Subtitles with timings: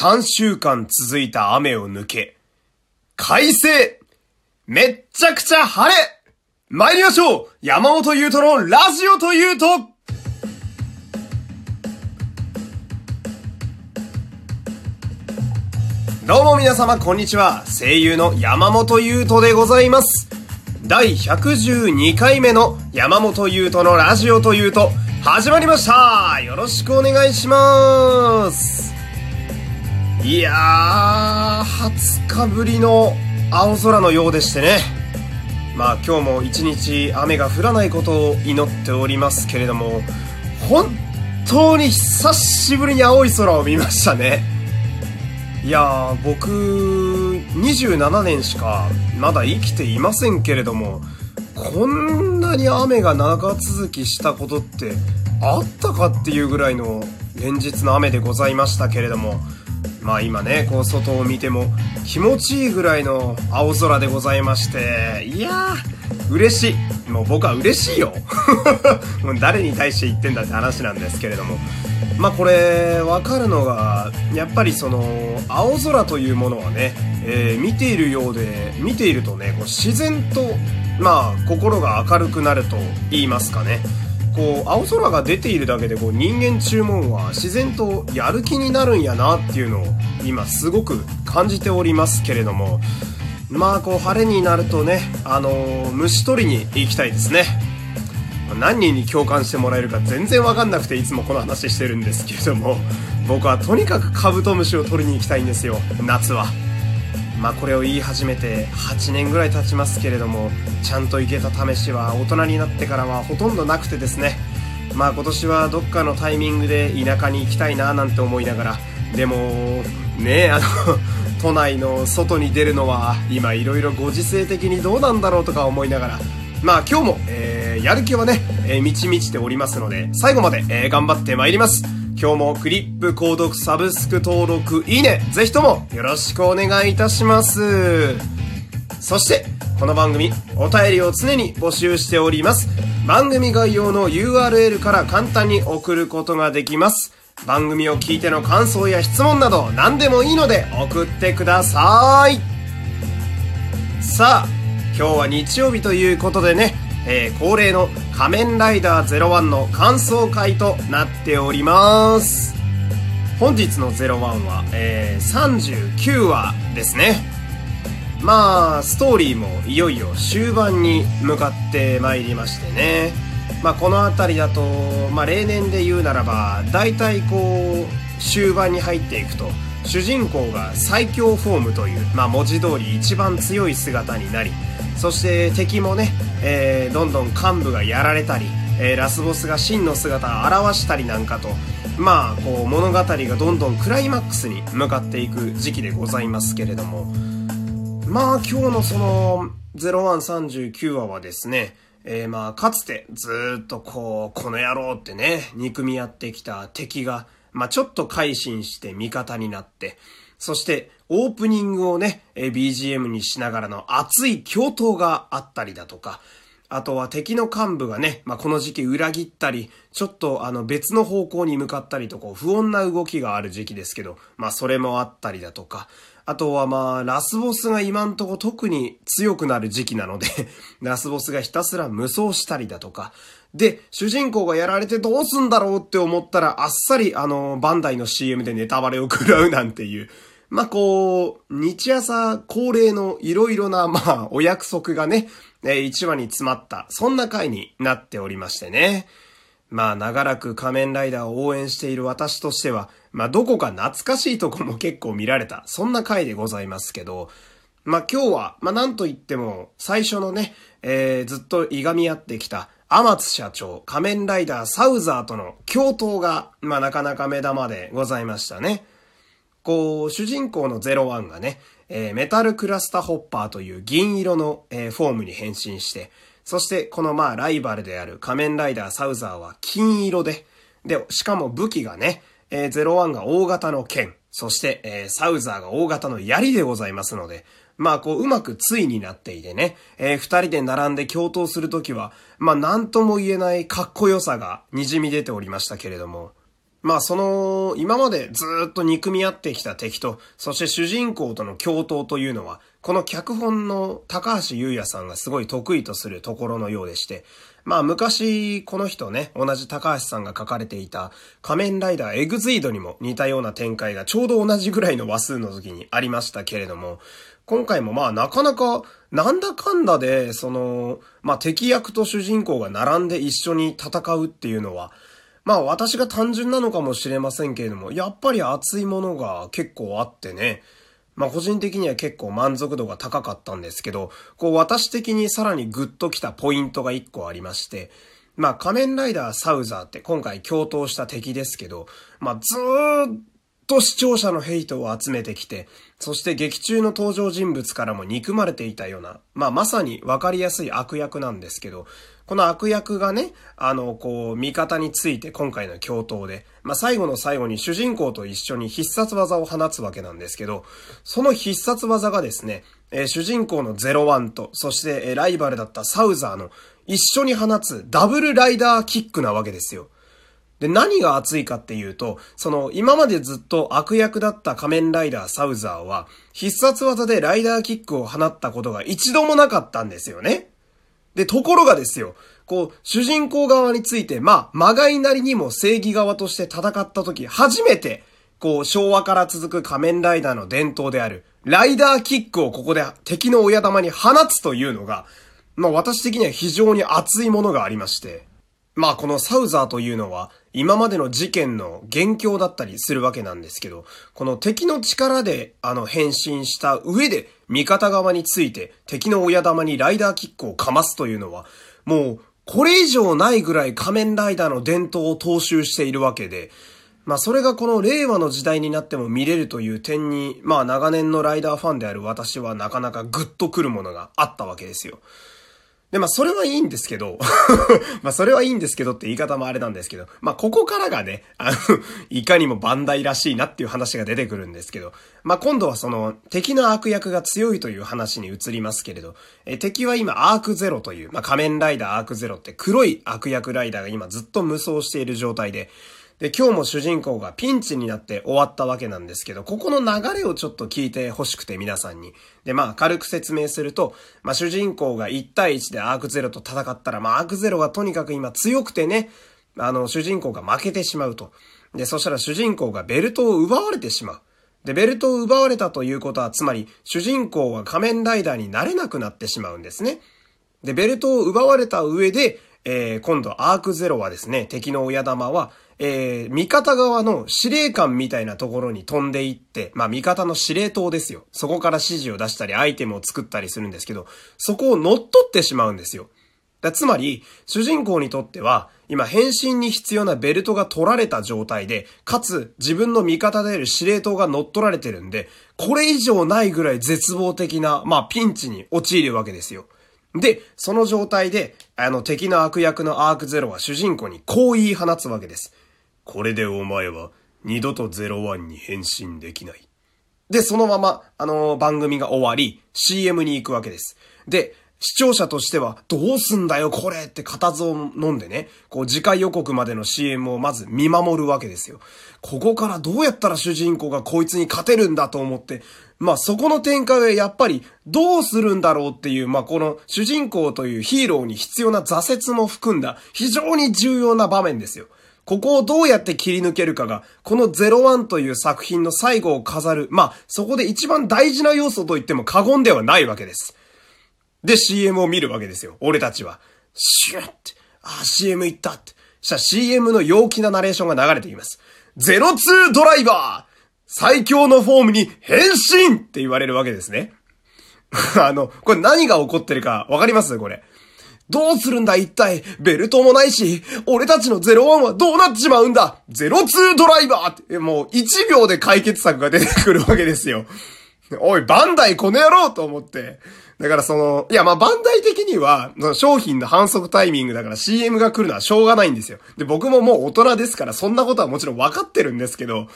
[0.00, 2.38] 3週間続いた雨を抜け、
[3.16, 4.00] 快晴。
[4.66, 5.94] めっちゃくちゃ晴れ。
[6.70, 7.48] 参りましょう。
[7.60, 9.66] 山本優斗のラジオというと。
[16.26, 17.64] どうも皆様こんにちは。
[17.66, 20.30] 声優の山本優斗でございます。
[20.86, 24.92] 第112回目の山本優斗のラジオというと
[25.22, 26.40] 始まりました。
[26.40, 28.89] よろしくお願いします。
[30.22, 31.64] いやー、
[32.26, 33.14] 20日ぶりの
[33.50, 34.78] 青空のようでしてね。
[35.74, 40.02] まあ今日も一日雨が降らないことを祈っておりますけれども、
[40.68, 40.94] 本
[41.48, 44.44] 当に久しぶりに青い空を見ましたね。
[45.64, 46.50] いやー、僕、
[47.54, 51.00] 27年しかまだ生きていませんけれども、
[51.54, 54.92] こんなに雨が長続きしたことって
[55.40, 57.02] あったかっていうぐらいの
[57.36, 59.40] 連日の雨でございましたけれども、
[60.02, 61.66] まあ今ね、こう外を見ても
[62.04, 66.70] 気持ちいいぐらいの青空でございまして、いやー、嬉し
[67.08, 67.10] い。
[67.10, 68.12] もう僕は嬉しいよ。
[69.22, 71.58] もう誰に対して言ってんだって話なんですけれども。
[72.18, 75.04] まあこれ、わかるのが、やっぱりその、
[75.48, 80.54] 青空というものはね、えー、見ているようで、見ているとね、こう自然と、
[80.98, 82.76] まあ心が明るくなると
[83.10, 83.80] 言いますかね。
[84.34, 89.86] こう青空が出ているだけでこう人間注文は自然とやる気になるんやなっていうのを
[90.24, 92.80] 今すごく感じておりますけれども
[93.48, 97.44] まあこう晴れになるとねあのー、虫取りに行きたいですね
[98.58, 102.76] 何人に共感してもらえるか全然わかんなくていつもこの話してるんですけれども
[103.28, 106.46] 僕はとにかくカブトムシを取りに行きたいんですよ夏は。
[107.40, 110.50] まあこれを言い始めて8年ぐらい経ちますけれども
[110.82, 114.36] ちゃんと行けた試しは大人になってからはほとんどなくてですね。
[114.94, 118.76] まあ今年はどっかのタイミングで田舎に行きたいななんて思いながら
[119.14, 119.82] でも
[120.18, 120.64] ねあの
[121.40, 126.20] 都内の外に出るのは今いろいろご時世的にどうなんだろうとか思いながら。
[126.62, 131.99] まあ今日も、えー、やる気はね、えー、満ち満ちておりますので最後まで、えー、頑張ってまいります。
[132.20, 135.22] 今日もクリップ購読サブスク登録いいね。
[135.32, 138.14] ぜひともよろしくお願いいたします。
[139.00, 139.46] そして
[139.78, 142.68] この番組お便りを常に募集しております。
[143.06, 147.14] 番組概要の URL から簡単に送ることができます。
[147.46, 152.38] 番組を聞いての感想や質問など何でもいいので送ってください。
[154.04, 154.48] さあ
[154.94, 156.74] 今日は日曜日ということでね
[157.06, 162.54] えー、恒例の仮面ライダー01の感想会となっております。
[163.38, 167.16] 本日の01は、えー、39話ですね。
[168.22, 173.12] まあ、ストーリーもいよいよ終盤に向かってまいりましてね。
[173.62, 174.60] まあ、この辺りだと、
[175.10, 179.50] まあ、例年で言うならば、大体こう、終盤に入っていくと、
[179.84, 184.50] 主人公が最強フォームという、まあ、文字通り一番強い姿になり、
[185.00, 186.10] そして敵もね、
[186.44, 188.44] えー、どんどん幹部がやられたり、
[188.78, 191.48] えー、ラスボスが真の姿を現したりなんかと、
[191.98, 197.06] まあ、こう、物語がどんどんクライマックスに向かっていく時期でございますけれども、
[198.06, 201.74] まあ、今日のその、0139話はですね、
[202.04, 209.96] えー、まあ、かつてずっとこう、この野郎ってね、憎み合ってきた敵が、まあ、ちょっと改心して味方になって、
[210.40, 216.20] そして、オープニングをね、BGM にしながらの熱い共闘があったりだとか、
[216.70, 225.88] あとは敵の幹部がね、まあ、この時期裏切ったり、ちょっとあの別の方向に向かったりとこう不穏な動きがある時期ですけど、まあそれもあったりだとか、
[226.26, 230.28] あとはまあラスボスが今んとこ特に強くなる時期なので
[230.80, 233.12] ラスボスがひたすら無双したりだとか、
[233.52, 240.08] で、主人公がやられてどうすんだろうって思ったらあっさりあのバンダイの CM でネタバレを食らうなんていう、
[240.50, 245.28] まあ、こう、日朝恒例のいろいろな、まあ、お約束がね、
[245.62, 249.06] え1話に詰まった、そんな回になっておりましてね。
[249.70, 257.30] まあ、長らく仮面ライダーを応援している私としては、まあ、どこか懐かしいとこも結構見られた、そんな回でございますけど、
[257.84, 268.84] まあ、今日は、まあ、なんと言っても、最初のね、えー、ずっといがみ合ってきた、天津社長、仮面ライダーサウザーとの共闘が、まあ、なかなか目玉でございましたね。
[269.62, 276.10] こう、主人公の01がね、えー、メタルクラスタホッパーという銀色の、えー、フォームに変身して、
[276.44, 280.46] そしてこのまあライバルである仮面ライダーサウザーは金色で、
[280.84, 287.44] で、しかも武器がね、えー、01が大型の剣、そして、えー、サウザーが大型の槍でございますので、
[287.76, 296.32] まあこううまく対になっていてね、えー、二人で並んで共闘するときは、まあなんとも言えないかっこよさが滲み出ておりましたけれども、
[296.82, 307.24] まあその、今までずっと憎み合ってきた敵と、そして主人公との共闘というのは、この脚本の高橋優也さんがすごい得意とするところのようでして、
[307.64, 311.12] まあ昔この人ね、同じ高橋さんが書かれていた
[311.42, 316.98] 仮面ライダーエグズイドにも似たような展開がちょうど同じぐらいの話数の時にありましたけれども、
[317.44, 324.92] 今回もまあなかなかなんだかんだで、その、まあ敵役と主人公が並んで一緒に戦うっていうのは、
[325.44, 330.62] まあ私が単純なのかもしれませんけれども、やっぱり熱いものが結構あってね、
[331.16, 337.90] まあ個人的には結構満足度が高かったんですけど、こう私的にさらにグッときたポイントが一個ありまして、
[338.36, 341.86] まあ仮面ライダーサウザーって今回共闘した敵ですけど、
[342.20, 343.20] まあずーっ
[343.70, 345.68] と視聴者のヘイトを集めてきて、
[346.00, 351.86] そして劇中の登場人物からも憎まれていたような、まあまさにわかりやすい悪役なんですけど、
[352.26, 360.64] この悪役がね、あの、こう、味方について今回の共闘で、まあ、最後の最後に主人公と一緒に必殺技を放つわけなんですけど、
[361.04, 366.50] その必殺技がですね、えー、主人公のゼロワンと、そして、えー、ライバルだったサウザーの
[366.88, 369.90] 一緒に放つダブルライダーキックなわけですよ。
[370.60, 380.50] で、何が熱いかっていうと、その、今までずっと悪役だった仮面ライダーサウザーは、必殺技でライダーキックを放ったことが一度もなかったんですよね。
[381.14, 382.14] で、ところがですよ、
[382.44, 388.04] こう、主人公側について、まあ、まがいなりにも正義側として戦った時、初めて、
[388.38, 395.06] こう、昭和から続く仮面ライダーの伝統である、ライダーキックをここで敵の親玉に放つというのが、
[395.56, 398.26] まあ私的には非常に熱いものがありまして、
[398.74, 403.84] まあこのサウザーというのは今までの事件の元凶だったりするわけなんですけど、
[404.14, 411.46] この敵の力であの変身した上で味方側について敵の親玉にライダーキックをかますというのは、
[411.84, 416.50] もうこれ以上ないぐらい仮面ライダーの伝統を踏襲しているわけで、
[417.04, 424.98] まあそれがこの令和の時代になっても見れるという点に、まあ長年のライダーファンである私はなかなかグッとくるものがあったわけですよ。
[425.90, 427.18] で、まあ、それはいいんですけど
[428.02, 431.58] まあ、それはいいんですけどって言い方もあれなんですけど、まあ、ここからがね、あの
[432.10, 434.92] いかにもバンダイらしいなっていう話が出てくるんですけど、
[435.24, 439.14] まあ、今度はその、敵の悪役が強いという話に移りますけれど、
[439.46, 445.70] え敵は今、アークゼロという、まあ、仮面ライダーアークゼロって黒い悪役ライダーが今ずっと無双している状態で、
[446.20, 452.12] で、今日も主人公がピンチになって終わったわけなんですけど、ここの流れをちょっと聞いて欲しくて皆さんに。
[452.44, 459.08] で、まあ軽く説明すると、まあ主人公が1対1でアークゼロと戦ったら、まあアークゼロがとにかく今強くてね、
[459.56, 461.32] あの主人公が負けてしまうと。
[461.74, 464.20] で、そしたら主人公がベルトを奪われてしまう。
[464.64, 470.00] で、ベルトを奪われたということは、つまり主人公は仮面ライダーになれなくなってしまうんですね。
[470.62, 475.50] で、ベルトを奪われた上で、えー、今度アークゼロはですね、敵の親玉は、
[475.82, 481.24] えー、味方側の司令官みたいなところに飛んでいって、まあ味方の司令塔ですよ。
[481.32, 484.06] そこから指示を出したりアイテムを作ったりするんですけど、
[484.36, 486.10] そこを乗っ取ってしまうんですよ。
[486.60, 499.64] だつまり、主人公にとっては、今変身に必要なベルトが取られた状態で、かつ自分の味方である司令塔が乗っ取られてるんで、これ以上ないぐらい絶望的な、まあピンチに陥るわけですよ。
[500.14, 505.54] で、その状態で、あの敵の悪役のアークゼロは主人公にこう言い放つわけです。
[506.04, 507.10] これでお前は
[507.44, 509.68] 二度とゼロワンに変身できない。
[510.30, 513.96] で、そのまま、あのー、番組が終わり、CM に行くわけです。
[514.28, 521.80] で、視聴者としては、どうすんだよ、これって固唾を飲んでね、こう次回予告までの CM をまず見守るわけですよ。
[522.22, 525.62] ここからどうやったら主人公がこいつに勝てるんだと思って、
[525.98, 534.86] まあそこの展開はやっぱりどうするんだろうっていう、まあこの主人公というヒーローに必要な挫折も含んだ非常に重要な場面ですよ。
[535.30, 543.54] ここをどうやって切り抜けるかが、この01という作品の最後を飾る、まあ、そこで一番大事な要素と言っても過言ではないわけです。
[544.42, 545.76] で、CM を見るわけですよ。
[545.78, 546.40] 俺たちは。
[546.74, 548.92] シュッって、あ、CM 行ったって。
[549.20, 551.60] したら CM の陽気なナレーションが流れています。
[552.00, 553.52] 02ドライバー
[553.86, 557.12] 最強のフォームに変身って言われるわけですね。
[558.18, 560.36] あの、これ何が起こってるかわかります？
[560.38, 560.64] これ。
[561.30, 570.44] どうするんだ一体ベルトもないし、俺たちの01はどうなってしまうんだ !02 ドライバーって、もう1秒で解決策が出てくるわけですよ。
[571.20, 573.18] おい、バンダイこの野郎と思って。
[573.58, 579.18] だからその、いやまあバンダイ的には、商品の反則タイミングだから CM が来るのはしょうがないんですよ。
[579.36, 582.68] で、僕ももう大人ですからそんなことはもちろん分かってるんですけど、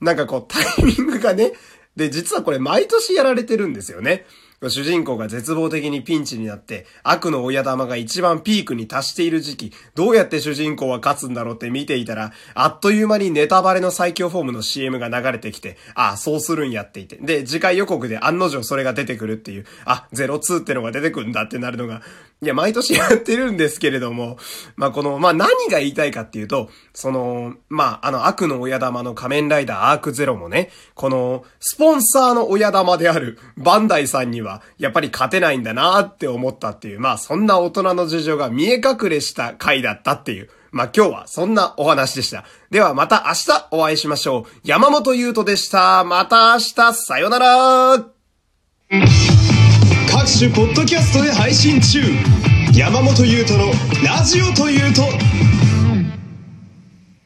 [0.00, 1.52] なんかこうタイミングがね、
[1.96, 4.26] で、実はこれ毎年やられてるんですよね。
[4.62, 17.16] 主人公が絶望的にピンチになって、悪の親玉が一番ピークに達している時期、どうやって主人公は勝つんだろうって見ていたら、あっという間にネタバレの最強フォームの CM が流れてきて、ああ、そうするんやっていて。
[17.16, 22.02] で、次回予告で案の定それが出てくるっていう、あ、02ってのが出てくるんだってなるのが、
[22.42, 24.36] いや、毎年やってるんですけれども、
[24.76, 42.44] まあ、この、まあ、何が言いたいかっていうと、その、まあ、あの、悪の親玉の仮面ライダーアークゼロもね、この、スポンサーの親玉であるバンダイさんにはは、やっぱり勝てないんだなって思ったっていう、まあ、そんな大人の事情が見え隠れした回だったっていう、まあ、今日はそんなお話でした。
[42.70, 44.60] ではまた明日お会いしましょう。
[44.64, 46.04] 山本優斗でした。
[46.04, 47.98] また明日、さよなら
[50.10, 52.00] 各種ポッドキャストで配信中
[52.72, 53.72] 山本優斗の
[54.04, 55.02] ラジオというと